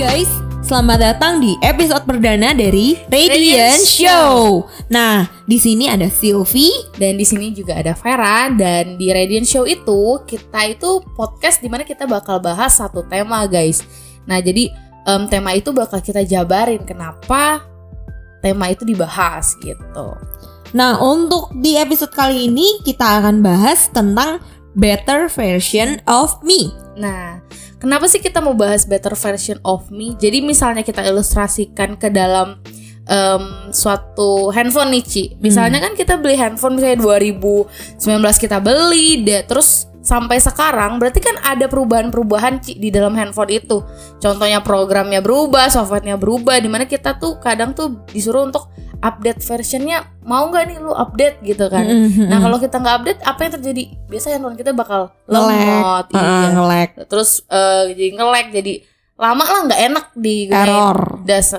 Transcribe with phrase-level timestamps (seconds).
[0.00, 0.32] guys,
[0.64, 4.64] selamat datang di episode perdana dari Radiant Show.
[4.88, 6.72] Nah, di sini ada Sylvie.
[6.96, 11.68] Dan di sini juga ada Vera dan di Radiant Show itu kita itu podcast di
[11.68, 13.84] mana kita bakal bahas satu tema guys.
[14.24, 14.72] Nah jadi
[15.04, 17.68] em, tema itu bakal kita jabarin kenapa
[18.40, 20.16] tema itu dibahas gitu.
[20.72, 24.40] Nah, untuk di episode kali ini kita akan bahas tentang
[24.72, 26.72] better version of me.
[26.96, 27.44] Nah
[27.80, 30.14] kenapa sih kita mau bahas better version of me?
[30.20, 32.60] Jadi misalnya kita ilustrasikan ke dalam
[33.08, 35.24] em, suatu handphone nih Ci.
[35.40, 41.36] Misalnya kan kita beli handphone misalnya 2019 kita beli, deh, terus sampai sekarang berarti kan
[41.44, 43.82] ada perubahan-perubahan Ci, di dalam handphone itu.
[44.20, 48.68] Contohnya programnya berubah, softwarenya berubah, di mana kita tuh kadang tuh disuruh untuk
[49.00, 51.84] update versionnya mau nggak nih lu update gitu kan.
[51.84, 52.28] Mhm.
[52.28, 53.82] Nah kalau kita nggak update apa yang terjadi?
[54.06, 56.48] Biasanya handphone kita bakal lemot, Heeh, iya.
[56.52, 56.90] nge-lag.
[57.06, 58.74] terus eh, jadi nge-lag jadi
[59.16, 60.98] lama lah nggak enak di Error.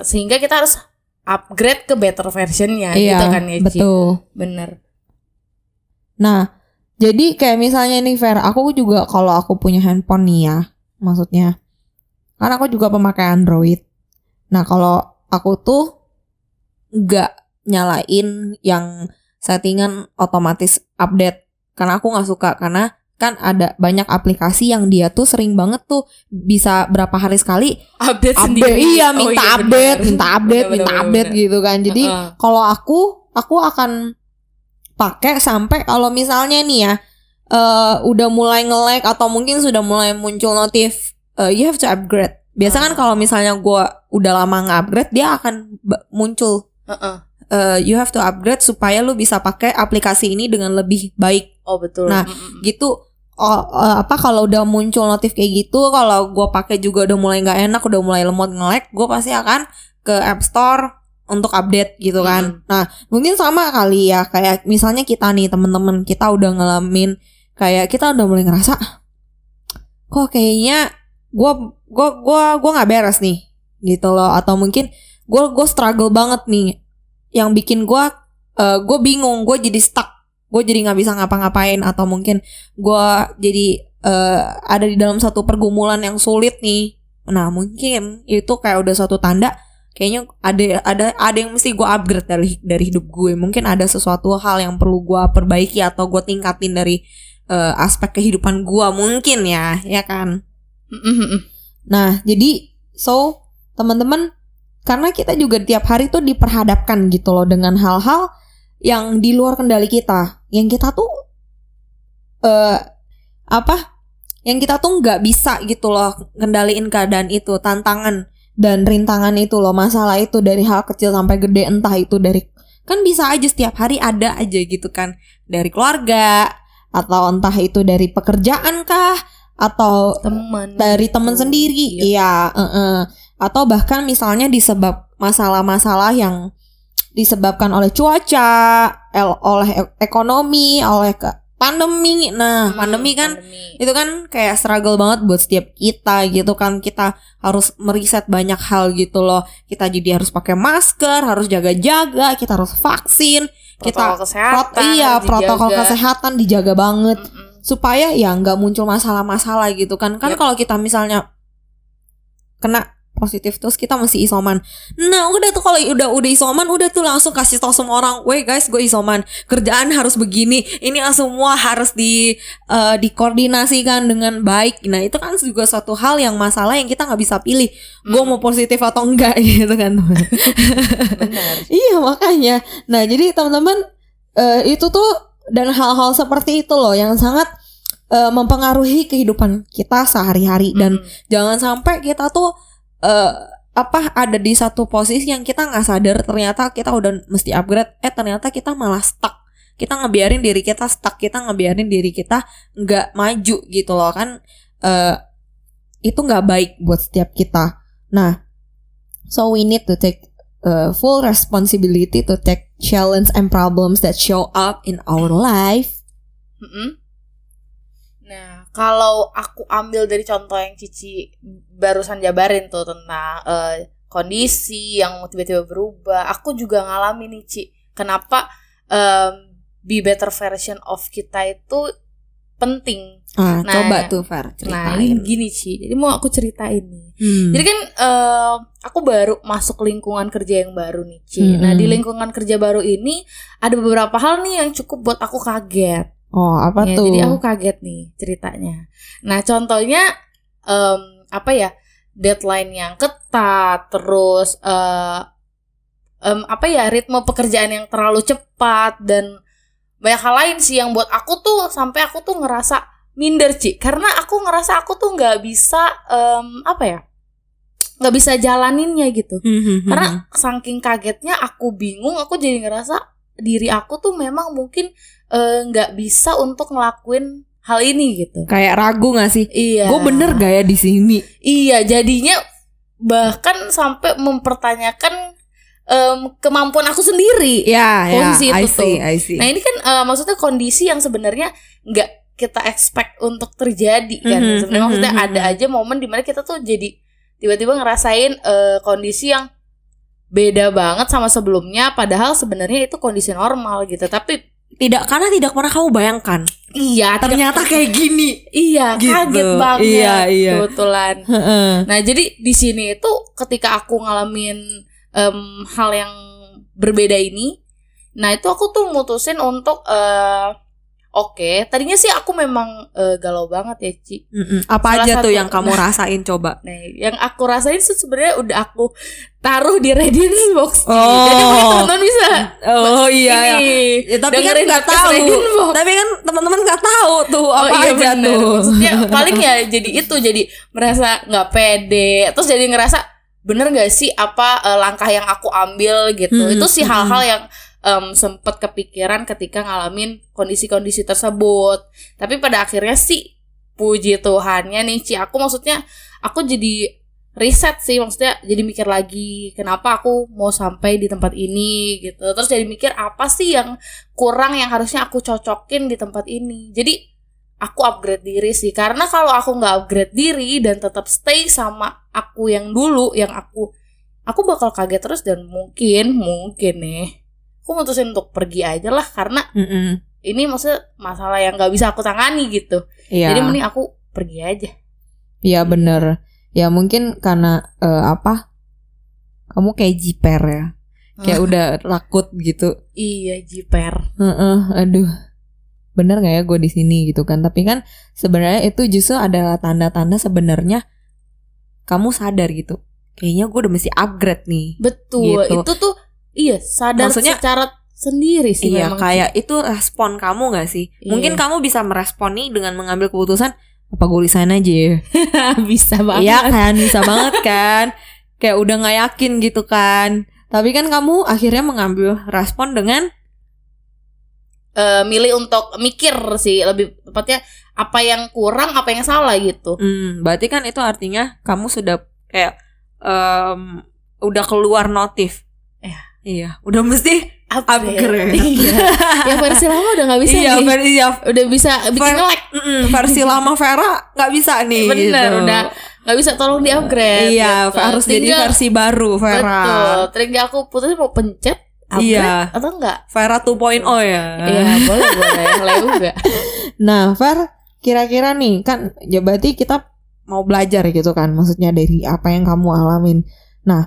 [0.02, 0.78] sehingga kita harus
[1.22, 3.64] upgrade ke better versionnya Iya, gitu kan ya Ci?
[3.64, 4.06] betul.
[4.32, 4.82] bener
[6.14, 6.54] Nah,
[6.96, 10.58] jadi kayak misalnya nih Fer, aku juga kalau aku punya handphone nih ya,
[10.98, 11.58] maksudnya,
[12.36, 13.82] kan aku juga pemakai Android.
[14.48, 16.01] Nah, kalau aku tuh
[16.92, 17.30] nggak
[17.64, 18.28] nyalain
[18.60, 25.06] yang settingan otomatis update, karena aku nggak suka karena kan ada banyak aplikasi yang dia
[25.06, 29.54] tuh sering banget tuh bisa berapa hari sekali update, update sendiri iya Oh, minta iya,
[29.54, 30.06] update bener.
[30.10, 31.38] minta update Bener, minta bener, update bener.
[31.38, 32.26] gitu kan jadi Heeh.
[32.34, 32.98] kalau aku
[33.30, 33.90] aku akan
[34.92, 36.94] pakai sampai kalau misalnya nih ya
[37.46, 42.34] eh udah mulai nge-lag atau mungkin sudah mulai muncul notif eh, you have to upgrade
[42.52, 42.98] biasa kan Ah.
[42.98, 45.78] kalau misalnya gua udah lama nge-upgrade dia akan
[46.10, 47.16] muncul Heeh.
[47.52, 51.62] eh, you have to upgrade supaya lu bisa pakai aplikasi ini dengan lebih baik.
[51.68, 52.08] Oh betul.
[52.08, 52.64] Nah, Mm-mm.
[52.64, 53.06] gitu.
[53.32, 57.40] Oh, eh, apa kalau udah muncul notif kayak gitu kalau gue pakai juga udah mulai
[57.40, 59.64] nggak enak udah mulai lemot nge-lag gue pasti akan
[60.04, 62.60] ke App Store untuk update gitu kan.
[62.68, 67.16] Nah mungkin sama kali ya kayak misalnya kita nih temen-temen kita udah ngalamin
[67.56, 68.74] kayak kita udah mulai ngerasa
[70.12, 70.92] kok kayaknya
[71.32, 71.52] gue
[71.88, 73.48] gue gue gue nggak beres nih
[73.80, 74.28] gitu loh.
[74.36, 74.92] Atau mungkin
[75.32, 76.84] gue gue struggle banget nih.
[77.32, 78.04] Yang bikin gue
[78.60, 80.08] eh gue bingung gue jadi stuck.
[80.52, 82.44] Gue jadi nggak bisa ngapa-ngapain atau mungkin
[82.76, 83.06] gue
[83.40, 83.66] jadi
[84.04, 87.00] eh, ada di dalam satu pergumulan yang sulit nih.
[87.32, 89.56] Nah mungkin itu kayak udah suatu tanda
[89.92, 93.32] kayaknya ada ada ada yang mesti gue upgrade dari dari hidup gue.
[93.32, 97.00] Mungkin ada sesuatu hal yang perlu gue perbaiki atau gue tingkatin dari
[97.48, 100.44] eh, aspek kehidupan gue mungkin ya ya kan.
[101.88, 104.36] Nah, jadi so teman-teman
[104.82, 108.30] karena kita juga tiap hari tuh diperhadapkan gitu loh dengan hal-hal
[108.82, 111.10] yang di luar kendali kita, yang kita tuh
[112.42, 112.78] eh
[113.46, 113.76] apa?
[114.42, 118.26] Yang kita tuh nggak bisa gitu loh kendaliin keadaan itu, tantangan
[118.58, 122.42] dan rintangan itu loh, masalah itu dari hal kecil sampai gede entah itu dari
[122.82, 125.14] kan bisa aja setiap hari ada aja gitu kan.
[125.46, 126.50] Dari keluarga
[126.90, 129.16] atau entah itu dari pekerjaan kah
[129.56, 130.74] atau teman.
[130.74, 132.02] dari teman sendiri.
[132.02, 132.98] Iya eh-eh.
[133.42, 136.54] Atau bahkan misalnya disebab masalah-masalah yang
[137.10, 138.48] disebabkan oleh cuaca
[139.12, 141.26] el- oleh e- ekonomi oleh ke
[141.58, 143.78] pandemi nah Hmm, pandemi kan pandemi.
[143.78, 148.90] itu kan kayak struggle banget buat setiap kita gitu kan kita harus meriset banyak hal
[148.92, 153.46] gitu loh kita jadi harus pakai masker harus jaga-jaga kita harus vaksin
[153.78, 155.80] kita protokol kesehatan prot- iya protokol dijaga.
[155.84, 157.60] kesehatan dijaga banget Mm-mm.
[157.60, 160.38] supaya ya nggak muncul masalah-masalah gitu kan kan Yap.
[160.38, 161.30] kalau kita misalnya
[162.58, 162.90] kena
[163.22, 164.58] positif terus kita mesti isoman.
[164.98, 168.42] Nah udah tuh kalau udah udah isoman udah tuh langsung kasih tau semua orang weh
[168.42, 169.22] guys gue isoman.
[169.46, 170.66] Kerjaan harus begini.
[170.82, 172.34] Ini semua harus di
[172.66, 174.82] eh, dikoordinasikan dengan baik.
[174.90, 177.70] Nah itu kan juga suatu hal yang masalah yang kita nggak bisa pilih.
[178.02, 179.94] Gue mau positif atau enggak gitu kan.
[179.94, 181.54] Benar.
[181.70, 182.56] Iya makanya.
[182.90, 183.86] Nah jadi teman-teman
[184.34, 185.10] eh, itu tuh
[185.52, 187.46] dan hal-hal seperti itu loh yang sangat
[188.10, 190.74] eh, mempengaruhi kehidupan kita sehari-hari.
[190.74, 191.28] Dan Mm-mm.
[191.30, 192.54] jangan sampai kita tuh
[193.02, 193.34] eh,
[193.72, 198.12] apa ada di satu posisi yang kita nggak sadar ternyata kita udah mesti upgrade eh
[198.12, 199.42] ternyata kita malah stuck.
[199.76, 202.44] Kita ngebiarin diri kita stuck kita ngebiarin diri kita
[202.78, 204.38] nggak maju gitu loh kan.
[204.82, 205.16] Eh,
[206.02, 207.82] itu nggak baik buat setiap kita.
[208.14, 208.44] Nah
[209.26, 210.32] so we need to take
[210.62, 216.02] uh, full responsibility to take challenge and problems that show up in our life.
[216.62, 217.01] Mm-mm.
[218.22, 221.30] Nah, kalau aku ambil dari contoh yang Cici
[221.72, 223.76] barusan jabarin tuh tentang eh,
[224.06, 227.62] kondisi yang tiba-tiba berubah, aku juga ngalamin nih, Ci.
[227.92, 228.48] Kenapa
[228.86, 231.90] em, be better version of kita itu
[232.56, 233.18] penting.
[233.34, 235.00] Ah, Nah, coba tuh Far Nah, ceritain.
[235.02, 235.82] ini gini Ci.
[235.82, 237.08] Jadi mau aku ceritain nih.
[237.18, 237.50] Hmm.
[237.50, 241.42] Jadi kan eh, aku baru masuk lingkungan kerja yang baru nih, Ci.
[241.42, 241.58] Mm-mm.
[241.58, 243.24] Nah, di lingkungan kerja baru ini
[243.58, 246.06] ada beberapa hal nih yang cukup buat aku kaget.
[246.32, 247.04] Oh, apa Ya, tuh?
[247.06, 248.88] jadi aku kaget nih ceritanya.
[249.22, 250.02] Nah, contohnya
[250.64, 251.70] em, apa ya?
[252.12, 255.20] Deadline yang ketat, terus eh
[256.22, 256.88] em, apa ya?
[256.88, 259.38] Ritme pekerjaan yang terlalu cepat dan
[260.02, 262.82] banyak hal lain sih yang buat aku tuh sampai aku tuh ngerasa
[263.14, 263.78] minder, Ci.
[263.78, 267.00] Karena aku ngerasa aku tuh nggak bisa em, apa ya?
[268.02, 269.38] nggak bisa jalaninnya gitu.
[269.38, 269.90] Hmm, hmm, hmm.
[269.94, 272.98] Karena saking kagetnya aku bingung, aku jadi ngerasa
[273.38, 274.92] diri aku tuh memang mungkin
[275.32, 278.42] eh, nggak bisa untuk ngelakuin hal ini gitu.
[278.50, 279.46] kayak ragu gak sih?
[279.46, 279.86] Iya.
[279.86, 281.22] Gue bener gak ya di sini?
[281.38, 282.34] Iya, jadinya
[282.98, 285.34] bahkan sampai mempertanyakan
[285.86, 287.66] em, kemampuan aku sendiri.
[287.66, 288.34] Ya, ya.
[288.34, 288.94] Posisi I itu see, tuh.
[288.98, 289.38] I see.
[289.38, 291.54] Nah ini kan eh, maksudnya kondisi yang sebenarnya
[291.86, 294.40] nggak kita expect untuk terjadi kan.
[294.42, 295.24] Mhm, Sebenarnya mhm, maksudnya mhm.
[295.30, 296.98] ada aja momen di mana kita tuh jadi
[297.38, 299.50] tiba-tiba ngerasain eh, kondisi yang
[300.32, 301.92] beda banget sama sebelumnya.
[301.92, 304.08] Padahal sebenarnya itu kondisi normal gitu.
[304.08, 304.40] Tapi
[304.72, 306.40] tidak karena tidak pernah kamu bayangkan.
[306.72, 308.28] iya tidak- Ternyata kayak gini.
[308.48, 309.12] iya gitu.
[309.12, 309.84] kaget banget.
[309.84, 310.52] Iya, iya.
[310.56, 311.14] Kebetulan.
[311.84, 314.56] Nah, jadi di sini itu ketika aku ngalamin
[315.12, 315.38] em,
[315.68, 316.12] hal yang
[316.72, 317.60] berbeda ini,
[318.12, 320.48] nah itu aku tuh mutusin untuk eh,
[321.12, 324.16] oke, tadinya sih aku memang eh, galau banget ya, Ci.
[324.28, 324.64] Mm-mm.
[324.66, 326.58] Apa Salah aja tuh yang kamu rasain coba?
[326.64, 328.88] Nah, yang aku rasain tuh sebenarnya udah aku
[329.38, 330.86] taruh di Readiness Box.
[330.86, 330.96] Oh.
[331.28, 332.28] Jadi teman-teman bisa
[332.62, 333.58] Oh iya ya.
[333.58, 333.74] ini
[334.06, 335.10] Ya, tapi kan nggak tahu.
[335.74, 338.30] Tapi kan teman-teman nggak tahu tuh Oh apa iya aja bener.
[338.32, 338.50] tuh.
[338.62, 342.98] Maksudnya paling ya jadi itu jadi merasa nggak pede terus jadi ngerasa
[343.42, 346.92] bener nggak sih apa eh, langkah yang aku ambil gitu Hmm, itu sih hmm.
[346.94, 347.42] hal-hal yang
[347.82, 351.82] em, sempet kepikiran ketika ngalamin kondisi-kondisi tersebut.
[352.16, 353.34] Tapi pada akhirnya sih
[353.74, 355.14] puji Tuhannya nih Ci.
[355.18, 355.82] Aku maksudnya
[356.22, 357.02] aku jadi
[357.32, 362.32] riset sih maksudnya jadi mikir lagi kenapa aku mau sampai di tempat ini gitu.
[362.32, 363.76] Terus jadi mikir apa sih yang
[364.14, 366.70] kurang yang harusnya aku cocokin di tempat ini.
[366.70, 366.94] Jadi
[367.58, 368.70] aku upgrade diri sih.
[368.70, 373.72] Karena kalau aku nggak upgrade diri dan tetap stay sama aku yang dulu yang aku
[374.22, 377.21] aku bakal kaget terus dan mungkin mungkin nih
[377.72, 380.04] aku mutusin untuk pergi aja lah karena Mm-mm.
[380.20, 383.32] ini maksudnya masalah yang nggak bisa aku tangani gitu Iya.
[383.32, 384.70] jadi mending aku pergi aja
[385.40, 386.22] Iya bener.
[386.52, 388.54] Ya mungkin karena eh, apa?
[389.48, 390.64] Kamu kayak jiper ya.
[391.18, 391.44] Kayak Ah.
[391.44, 392.78] udah takut gitu.
[392.94, 395.10] iya jiper Heeh, aduh.
[395.92, 397.42] Bener gak ya gue di sini gitu kan?
[397.42, 397.82] Tapi kan
[398.12, 400.86] sebenarnya itu justru adalah tanda-tanda sebenarnya
[401.84, 402.80] kamu sadar gitu.
[403.12, 404.78] Kayaknya gue udah mesti upgrade nih.
[404.78, 405.58] betul Gitu.
[405.58, 405.92] itu tuh
[406.32, 410.90] iya sadar Maksudnya- secara sendiri sih iya, kayak itu respon kamu gak sih?
[410.98, 411.14] Iya.
[411.14, 413.54] Mungkin kamu bisa merespon nih dengan mengambil keputusan
[413.92, 414.94] apa gue resign aja ya?
[415.70, 417.86] bisa banget Iya kan, bisa banget kan.
[418.42, 420.26] Kayak udah nggak yakin gitu kan.
[420.48, 423.12] Tapi kan kamu akhirnya mengambil respon dengan
[424.72, 427.44] Eh, milih untuk mikir sih lebih tepatnya
[427.76, 432.56] apa yang kurang apa yang salah gitu hmm, berarti kan itu artinya kamu sudah kayak
[432.96, 433.84] em,
[434.24, 435.44] udah keluar notif.
[436.22, 436.30] Iya.
[436.32, 437.14] Iya, udah mesti
[437.48, 438.32] upgrade.
[438.56, 438.74] iya
[439.24, 442.40] yang versi lama udah nggak bisa iya, nih versi ya, udah bisa bikin Ver- ngelek
[442.54, 444.82] mm, versi lama Vera nggak bisa nih.
[444.86, 445.38] Bener, gitu.
[445.42, 445.62] udah
[446.02, 447.78] nggak bisa tolong di upgrade Iya, gitu.
[447.78, 449.60] harus jadi Tinggal- versi baru Vera.
[449.60, 452.50] betul tinggal aku putus mau pencet upgrade Iya.
[452.50, 453.52] atau enggak Vera 2.0
[454.00, 454.24] ya.
[454.40, 456.10] iya boleh boleh boleh juga
[456.80, 457.38] Nah, Fer,
[457.78, 459.86] kira-kira nih kan ya berarti kita
[460.24, 463.22] mau belajar gitu kan, maksudnya dari apa yang kamu alamin.
[463.62, 463.86] Nah,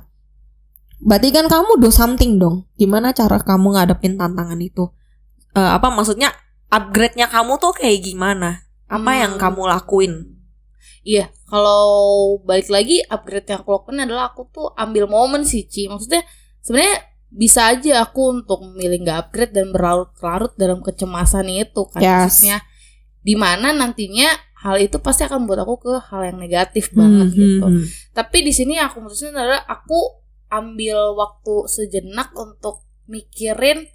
[1.05, 2.65] berarti kan kamu do something dong.
[2.75, 4.89] Gimana cara kamu ngadepin tantangan itu?
[5.53, 6.33] Eh, apa maksudnya
[6.67, 8.65] upgrade-nya kamu tuh kayak gimana?
[8.85, 9.21] Apa Hmm.
[9.21, 10.13] yang kamu lakuin?
[11.05, 11.85] Iya, kalau
[12.41, 15.85] balik lagi upgrade yang aku lakukan adalah aku tuh ambil momen sih, Ci.
[15.85, 16.25] Maksudnya
[16.59, 16.97] sebenarnya
[17.29, 22.41] bisa aja aku untuk memilih nggak upgrade dan berlarut-larut dalam kecemasan itu kan Yes.
[22.41, 22.57] maksudnya
[23.21, 24.29] di mana nantinya
[24.63, 27.65] hal itu pasti akan membuat aku ke hal yang negatif banget Hmm, gitu.
[27.65, 27.85] hmm, hmm.
[28.11, 30.24] Tapi di sini aku mutusin adalah aku
[30.61, 33.85] ambil waktu sejenak untuk mikirin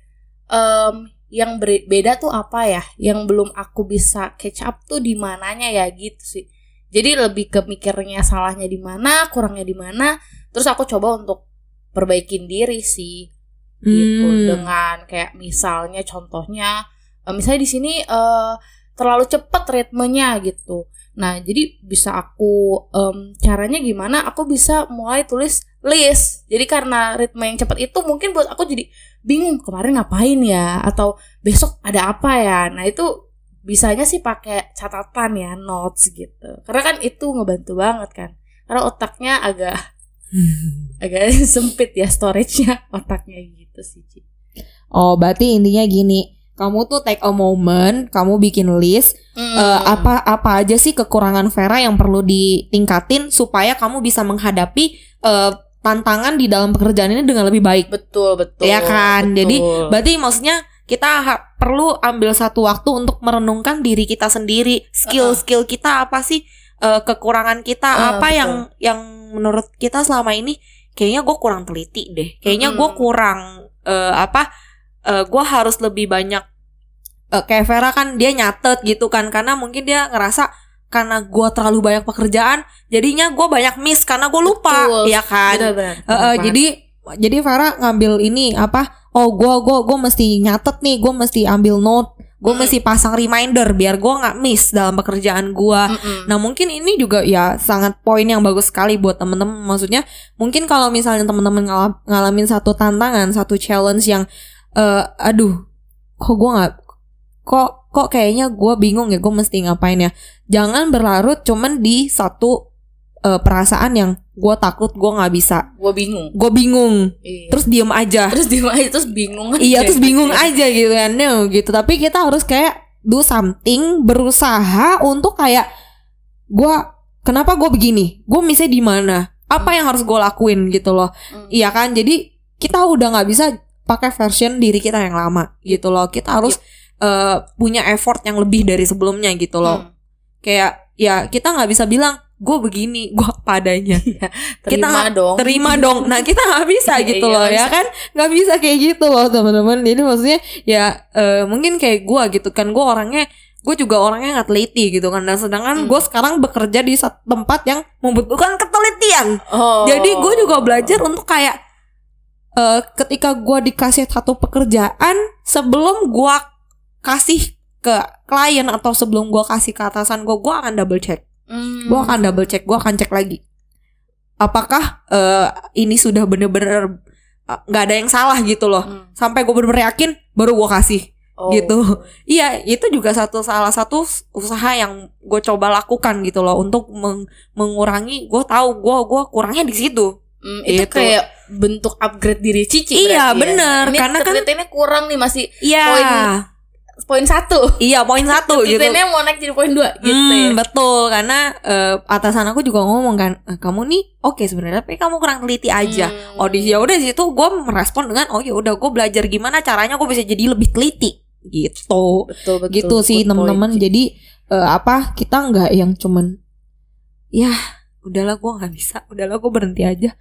[0.50, 0.94] em,
[1.30, 5.86] yang beda tuh apa ya, yang belum aku bisa catch up tuh di mananya ya
[5.94, 6.44] gitu sih.
[6.90, 10.18] Jadi lebih ke mikirnya salahnya di mana, kurangnya di mana,
[10.50, 11.46] terus aku coba untuk
[11.94, 13.30] perbaikin diri sih
[13.80, 14.44] gitu Hmm.
[14.44, 16.84] dengan kayak misalnya contohnya
[17.24, 18.54] eh, misalnya di sini eh,
[18.98, 20.90] terlalu cepat ritmenya gitu.
[21.18, 24.22] Nah, jadi bisa aku em, caranya gimana?
[24.30, 26.46] Aku bisa mulai tulis list.
[26.46, 28.86] Jadi karena ritme yang cepat itu mungkin buat aku jadi
[29.20, 32.60] bingung kemarin ngapain ya atau besok ada apa ya.
[32.70, 38.30] Nah, itu bisanya sih pakai catatan ya notes gitu karena kan itu ngebantu banget kan
[38.64, 39.76] karena otaknya agak
[41.04, 44.20] agak sempit ya storage-nya otaknya gitu sih Ci.
[44.90, 49.56] Oh, berarti intinya gini, kamu tuh take a moment, kamu bikin list Hmm.
[49.56, 55.52] eh, apa apa aja sih kekurangan Vera yang perlu ditingkatin supaya kamu bisa menghadapi eh,
[55.80, 57.88] tantangan di dalam pekerjaan ini dengan lebih baik.
[57.88, 59.32] betul betul ya kan?
[59.32, 59.36] betul.
[59.40, 59.56] Jadi
[59.88, 61.24] berarti maksudnya kita
[61.56, 66.44] perlu ambil satu waktu untuk merenungkan diri kita sendiri, skill-skill kita apa sih,
[66.82, 68.36] eh, kekurangan kita Uh, apa betul.
[68.36, 68.52] yang
[68.82, 68.98] yang
[69.30, 70.58] menurut kita selama ini
[70.92, 72.98] kayaknya gue kurang teliti deh, kayaknya gue Mm-mm.
[72.98, 74.50] kurang eh, apa,
[75.28, 76.42] gue harus lebih banyak
[77.30, 80.50] eh, kayak Vera kan dia nyatet gitu kan, karena mungkin dia ngerasa
[80.90, 85.04] karena gue terlalu banyak pekerjaan, jadinya gue banyak miss karena gue lupa, Betul.
[85.06, 85.56] ya kan?
[85.58, 86.64] Eh, eh, jadi
[87.18, 88.98] jadi Farah ngambil ini apa?
[89.10, 92.60] Oh, gua gua gua mesti nyatet nih, gua mesti ambil note, gua Mm.
[92.62, 95.50] mesti pasang reminder biar gua nggak miss dalam pekerjaan.
[95.50, 96.30] Mm-mm.
[96.30, 99.66] Nah, mungkin ini juga ya sangat poin yang bagus sekali buat temen-temen.
[99.66, 100.06] Maksudnya,
[100.38, 104.30] mungkin kalau misalnya temen-temen ngala- ngalamin satu tantangan, satu challenge yang
[104.76, 105.66] eh aduh,
[106.20, 106.72] kok gua nggak
[107.42, 110.10] kok kok kayaknya gua bingung ya, gua mesti ngapain ya.
[110.50, 112.70] Jangan berlarut cuman di satu
[113.22, 115.74] eh, perasaan yang gua takut gua nggak bisa.
[115.76, 116.26] Gue bingung.
[116.32, 116.94] Gue bingung.
[117.20, 117.48] Iya.
[117.50, 118.30] terus diem aja.
[118.30, 119.60] Terus di aja terus bingung aja.
[119.60, 120.48] iya terus bingung ya.
[120.48, 121.68] aja gitu kan no gitu.
[121.74, 125.68] Tapi kita harus kayak do something berusaha untuk kayak
[126.50, 126.74] gue
[127.24, 128.20] kenapa gue begini?
[128.24, 129.18] Gue misalnya di mana?
[129.50, 131.10] Apa yang harus gue lakuin gitu loh.
[131.32, 131.48] Hmm.
[131.50, 131.92] iya kan?
[131.96, 133.56] Jadi kita udah nggak bisa
[133.90, 136.06] pakai version diri kita yang lama gitu loh.
[136.06, 136.62] Kita harus
[136.97, 139.82] eh, punya effort yang lebih dari sebelumnya gitu loh.
[139.82, 139.90] Hmm.
[140.40, 144.00] kayak ya kita nggak bisa bilang gue begini gue padanya
[144.64, 145.37] terima dong.
[145.37, 146.09] terima dong.
[146.09, 147.85] Nah kita nggak bisa Iya, gitu iya, loh ya kan?
[148.16, 149.85] Nggak bisa kayak gitu loh teman-teman.
[149.85, 152.73] Jadi maksudnya ya eh, mungkin kayak gue gitu kan.
[152.73, 153.28] Gue orangnya
[153.61, 155.20] gue juga orangnya nggak teliti gitu kan.
[155.28, 155.88] Dan sedangkan Hmm.
[155.92, 156.97] gue sekarang bekerja di
[157.28, 159.26] tempat yang membutuhkan ketelitian.
[159.52, 159.85] Oh.
[159.85, 161.61] Jadi gue juga belajar untuk kayak
[162.57, 165.16] eh, ketika gue dikasih satu pekerjaan
[165.47, 166.37] sebelum gue
[167.00, 167.97] kasih ke
[168.28, 171.25] klien atau sebelum gue kasih ke atasan gue gue akan double check.
[171.50, 171.90] Hmm.
[171.90, 173.42] gue akan double check gue akan cek lagi.
[174.40, 177.00] Apakah eh, ini sudah bener-bener
[177.49, 178.85] eh, nggak ada yang salah gitu loh.
[178.85, 179.11] Hmm.
[179.16, 181.02] sampai gue bener-bener yakin baru gue kasih.
[181.40, 181.49] Oh.
[181.57, 181.80] gitu.
[182.37, 184.04] Iya itu juga satu salah satu
[184.37, 186.61] usaha yang gue coba lakukan gitu loh.
[186.61, 187.26] Untuk meng-
[187.57, 190.94] mengurangi gue tahu gue gue kurangnya di situ Hmm, itu Gitu.
[190.94, 193.37] kayak bentuk upgrade diri Cici Iya, ya.
[193.37, 193.85] bener.
[193.87, 196.49] Ini Karena kan- ketelitiannya kurang nih masih iya Poin-
[197.02, 200.52] poin satu iya poin satu gitu Ketelitiannya mau naik jadi poin dua gitu Hmm, ya
[200.54, 205.16] betul karena eh, atasan aku juga ngomong kan "Eh, kamu nih oke sebenarnya tapi kamu
[205.16, 206.38] kurang teliti aja Hmm.
[206.38, 210.06] oh ya udah situ gue merespon dengan oh ya udah gue belajar gimana caranya gue
[210.06, 213.28] bisa jadi lebih teliti gitu betul betul gitu sih Ci.
[213.80, 214.02] jadi
[214.50, 216.37] eh, apa kita nggak yang cuman
[217.28, 217.50] ya
[218.02, 220.12] udahlah gue nggak bisa udahlah gue berhenti aja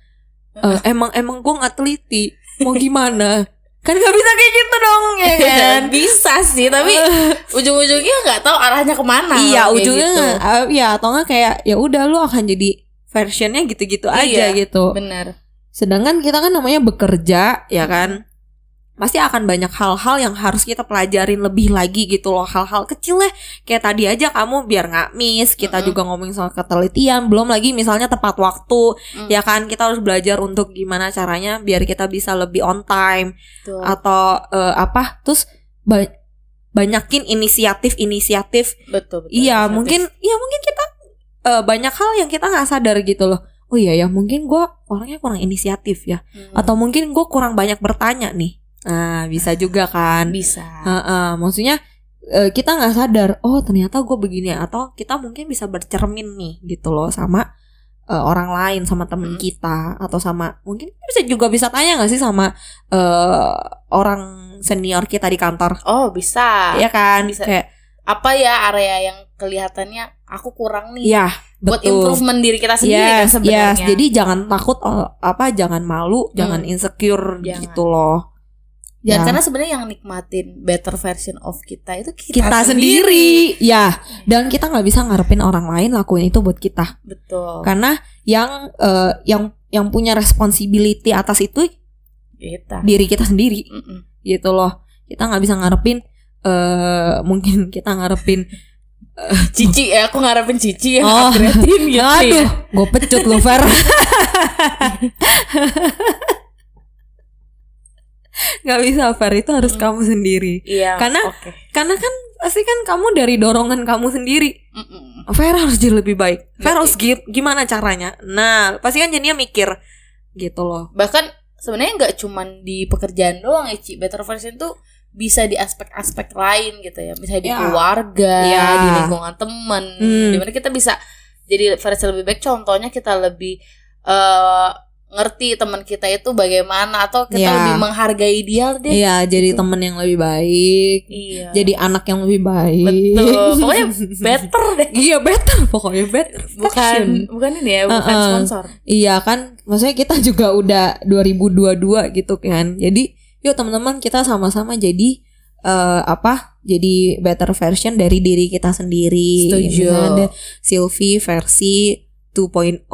[0.62, 2.34] Eh, emang emang gue nggak teliti.
[2.60, 3.48] Mau gimana?
[3.80, 5.82] Kan nggak bisa kayak gitu dong ya kan?
[5.88, 6.92] bisa sih tapi
[7.50, 10.24] ujung-ujungnya nggak tahu arahnya ke mana iya ujungnya gitu.
[10.38, 12.76] eh, ya atau nggak kayak ya udah lu akan jadi
[13.08, 14.92] versionnya gitu-gitu aja Iya, gitu.
[14.92, 15.40] benar
[15.72, 18.28] sedangkan kita kan namanya bekerja ya kan
[19.00, 23.32] pasti akan banyak hal-hal yang harus kita pelajarin lebih lagi gitu loh hal-hal kecil lah
[23.64, 25.88] kayak tadi aja kamu biar nggak miss kita Mm-mm.
[25.88, 29.28] juga ngomongin soal ketelitian belum lagi misalnya tepat waktu Mm.
[29.28, 33.80] ya kan kita harus belajar untuk gimana caranya biar kita bisa lebih on time Betul.
[33.82, 35.48] atau eh, apa terus
[35.82, 36.12] ba-
[36.70, 39.74] banyakin inisiatif-inisiatif betul betul Iya Inisiatif.
[39.74, 40.84] mungkin Iya mungkin kita
[41.46, 45.18] eh, Banyak hal yang kita nggak sadar gitu loh Oh iya ya mungkin gue orangnya
[45.18, 46.54] kurang inisiatif ya Hmm.
[46.54, 51.84] Atau mungkin gue kurang banyak bertanya nih Nah bisa juga kan bisa Heeh, Maksudnya
[52.26, 56.90] eh, kita nggak sadar Oh ternyata gue begini Atau kita mungkin bisa bercermin nih gitu
[56.90, 57.44] loh Sama
[58.06, 59.38] eh, orang lain Sama temen Hmm.
[59.38, 62.56] kita Atau sama Mungkin bisa juga bisa tanya nggak sih Sama
[62.88, 63.52] eh,
[63.90, 64.22] orang
[64.60, 67.44] senior kita di kantor oh bisa Iya kan Bisa.
[67.44, 71.94] Kayak apa ya area yang kelihatannya aku kurang nih Iya buat betul.
[71.94, 73.86] improvement diri kita sendiri kan yes, sebenarnya yes.
[73.86, 74.78] Jadi jangan takut
[75.20, 76.72] apa jangan malu, jangan Hmm.
[76.72, 77.62] insecure Jangan.
[77.62, 78.29] gitu loh.
[79.00, 79.24] Dan Ya.
[79.24, 83.56] karena sebenarnya yang nikmatin better version of kita itu kita, Kita, sendiri.
[83.58, 83.96] ya.
[84.24, 87.00] Dan kita nggak bisa ngarepin orang lain lakuin itu buat kita.
[87.02, 87.64] Betul.
[87.64, 91.64] Karena yang eh, yang yang punya responsibility atas itu
[92.36, 92.82] Kita.
[92.82, 94.04] diri kita sendiri Mm-mm.
[94.20, 94.84] gitu loh.
[95.06, 95.98] Kita nggak bisa ngarepin
[96.40, 98.48] eh mungkin kita ngarepin
[99.52, 101.28] Cici ya, aku ngarepin Cici yang Oh.
[101.28, 102.48] upgradein gitu aduh, ya.
[102.72, 103.60] gue pecut lu Fer.
[108.62, 110.96] nggak bisa fair itu harus kamu sendiri Iya.
[110.96, 111.50] Karena- oke.
[111.70, 115.28] karena kan pasti kan kamu dari dorongan kamu sendiri Mm-mm.
[115.30, 116.80] Fair harus jadi lebih baik Fair Iya.
[116.80, 119.68] harus gi- gimana caranya Nah pasti kan jadinya mikir
[120.32, 124.00] Gitu loh Bahkan sebenarnya nggak cuman di pekerjaan doang ya, Ci.
[124.00, 124.80] Better version tuh
[125.12, 127.12] bisa di aspek-aspek lain gitu ya.
[127.14, 127.58] Misalnya di Ya.
[127.60, 128.66] keluarga, Ya.
[128.78, 130.32] di lingkungan teman, Hmm.
[130.32, 130.96] di mana kita bisa
[131.44, 132.40] jadi versi lebih baik.
[132.40, 133.60] Contohnya kita lebih
[134.02, 134.70] eh
[135.10, 137.54] ngerti teman kita itu bagaimana atau kita Ya.
[137.58, 138.94] lebih menghargai dia deh.
[138.94, 141.50] Iya jadi temen yang lebih baik Iya.
[141.50, 143.50] Jadi anak yang lebih baik betul.
[143.66, 143.86] Pokoknya
[144.22, 144.90] better deh.
[144.94, 148.28] Iya better Pokoknya better Bukan bukan ini ya, bukan Uh-uh.
[148.30, 148.64] sponsor.
[148.84, 152.78] Iya kan, maksudnya kita juga udah 2022 gitu kan.
[152.78, 155.22] Jadi, yuk teman-teman kita sama-sama jadi
[155.60, 156.60] eh, apa?
[156.62, 159.50] Jadi better version dari diri kita sendiri.
[159.50, 159.90] Setuju.
[159.90, 160.26] Misalnya Ada
[160.62, 161.76] Sylvie versi
[162.32, 162.86] 2.0.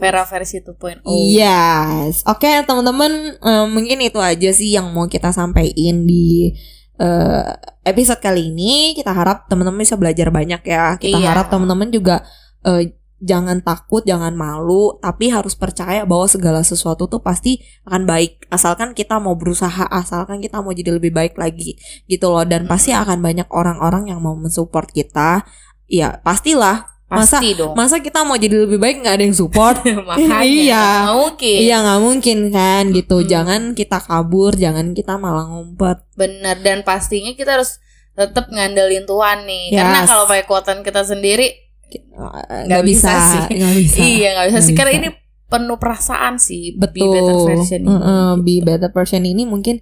[0.00, 1.04] Vera versi 2.0.
[1.28, 2.24] Yes.
[2.24, 6.56] Oke, teman-teman, eh, mungkin itu aja sih yang mau kita sampaikan di
[7.00, 7.48] eh,
[7.84, 8.92] episode kali ini.
[8.92, 10.96] Kita harap teman-teman bisa belajar banyak ya.
[10.96, 11.32] Kita Iya.
[11.32, 12.24] harap teman-teman juga
[12.60, 18.48] eh, jangan takut, jangan malu, tapi harus percaya bahwa segala sesuatu tuh pasti akan baik.
[18.48, 22.44] Asalkan kita mau berusaha, asalkan kita mau jadi lebih baik lagi gitu loh.
[22.48, 25.44] Dan pasti akan banyak orang-orang yang mau mensupport kita.
[25.88, 26.99] Ya, pastilah.
[27.10, 27.74] Masa Pasti dong.
[27.74, 29.82] masa kita mau jadi lebih baik nggak ada yang support?
[30.08, 30.84] Makanya Iya.
[31.02, 31.58] nggak mungkin.
[31.58, 33.16] Iya nggak mungkin kan gitu.
[33.18, 33.28] Mm-mm.
[33.28, 36.06] Jangan kita kabur, jangan kita malah ngumpet.
[36.14, 39.64] Bener dan pastinya kita harus tetap ngandelin Tuhan nih.
[39.68, 39.76] Yes.
[39.76, 41.50] Karena kalau pakai kuatan kita sendiri,
[41.90, 43.42] Eh, Nggak bisa bisa, sih.
[43.58, 43.96] nggak bisa.
[43.98, 44.74] iya nggak bisa Nggak sih.
[44.78, 45.00] Karena bisa.
[45.02, 45.08] ini
[45.50, 46.64] penuh perasaan sih.
[46.72, 46.94] Betul.
[46.94, 47.90] Be better version ini.
[47.90, 48.62] Heeh, be Gitu.
[48.62, 49.76] better version ini mungkin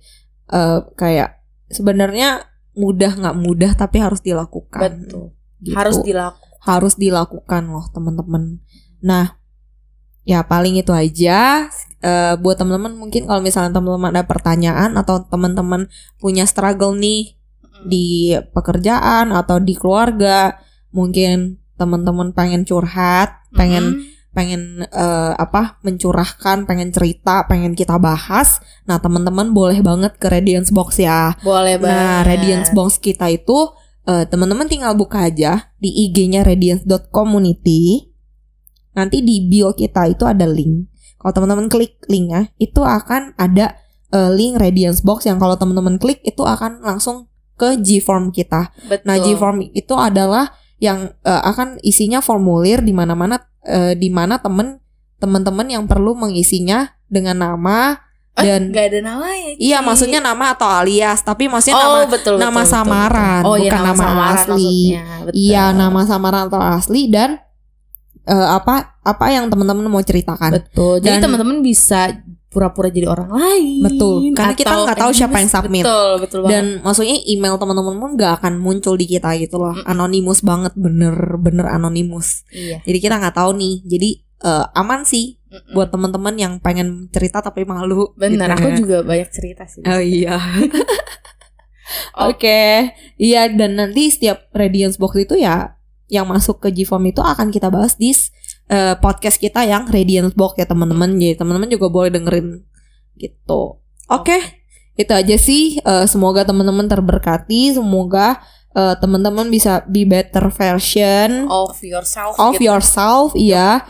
[0.48, 5.04] eh, kayak sebenarnya mudah nggak mudah tapi harus dilakukan.
[5.04, 5.36] Betul.
[5.60, 5.76] Gitu.
[5.76, 6.47] Harus dilakukan.
[6.62, 8.62] Harus dilakukan loh teman-teman.
[9.02, 9.38] Nah,
[10.26, 11.70] ya paling itu aja.
[11.98, 15.90] Eh, buat teman-teman mungkin kalau misalnya teman-teman ada pertanyaan atau teman-teman
[16.22, 17.38] punya struggle nih
[17.86, 20.58] di pekerjaan atau di keluarga
[20.90, 24.34] mungkin teman-teman pengen curhat pengen Mm-mm.
[24.34, 30.74] pengen eh, apa mencurahkan pengen cerita pengen kita bahas nah teman-teman boleh banget ke Radiance
[30.74, 31.94] Box ya boleh banget.
[31.94, 33.70] nah Radiance Box kita itu
[34.08, 38.08] eh, teman-teman tinggal buka aja di IG-nya radiance.community
[38.96, 40.90] nanti di bio kita itu ada link.
[41.18, 43.78] Kalau teman-teman klik linknya itu akan ada
[44.10, 48.70] eh, link Radiance Box yang kalau teman-teman klik itu akan langsung ke G-form kita.
[48.86, 49.06] Betul.
[49.06, 54.78] Nah, G-form itu adalah yang eh, akan isinya formulir di mana-mana eh, di mana temen
[55.18, 57.98] teman-teman yang perlu mengisinya dengan nama
[58.44, 59.50] dan nggak ada namanya.
[59.54, 59.60] Ci.
[59.60, 63.50] iya maksudnya nama atau alias, tapi maksudnya oh, nama betul, nama betul, samaran, betul.
[63.50, 64.52] Oh, iya, bukan nama, nama samaran asli.
[64.54, 65.04] maksudnya.
[65.24, 65.34] Betul.
[65.36, 67.30] iya nama samaran atau asli dan
[68.28, 70.50] eh, apa apa yang teman-teman mau ceritakan.
[70.60, 71.00] Betul.
[71.00, 72.12] Jadi Dan- teman-teman bisa
[72.48, 73.84] pura-pura jadi orang lain.
[73.84, 74.32] Betul.
[74.32, 75.84] Karena kita nggak tahu siapa yang submit.
[75.84, 76.52] Betul, betul banget.
[76.56, 81.68] Dan maksudnya email teman-teman pun nggak akan muncul di kita gitu loh, anonimus banget, bener-bener
[81.68, 82.48] anonimus.
[82.48, 82.80] iya.
[82.88, 83.84] Jadi kita nggak taw nih.
[83.84, 85.72] Jadi eh, aman sih Mm-mm.
[85.72, 88.12] buat teman-teman yang pengen cerita tapi malu.
[88.14, 89.80] Bener, gitu aku juga banyak cerita sih.
[89.82, 90.36] Oh iya.
[92.28, 92.92] Oke.
[93.16, 97.68] Iya dan nanti setiap Radiance Box itu ya yang masuk ke Gform itu akan kita
[97.72, 98.12] bahas di
[98.68, 101.16] eh, podcast kita yang Radiance Box ya teman-teman.
[101.16, 102.64] Jadi teman-teman juga boleh dengerin
[103.16, 103.80] gitu.
[104.08, 104.36] Oke.
[104.98, 105.80] Itu aja sih.
[105.80, 107.72] Eh, semoga teman-teman terberkati.
[107.72, 108.36] Semoga
[108.76, 112.36] eh, teman-teman bisa be better version Of yourself.
[112.36, 112.68] of gitu.
[112.68, 113.80] yourself iya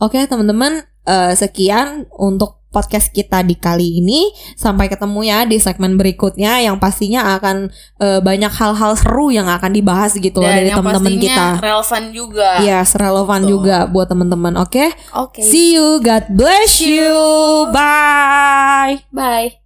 [0.00, 5.98] oke teman-teman eh, sekian untuk podcast kita di kali ini sampai ketemu ya di segmen
[5.98, 11.18] berikutnya yang pastinya akan eh, banyak hal-hal seru yang akan dibahas gitu loh dari teman-teman
[11.18, 12.62] kita relevan juga.
[12.62, 13.50] Yes, relevan Betul.
[13.50, 14.54] juga buat teman-teman.
[14.62, 15.42] Oke, Oke.
[15.42, 15.98] see you.
[15.98, 17.10] God bless you.
[17.74, 19.02] Bye.
[19.10, 19.59] Bye.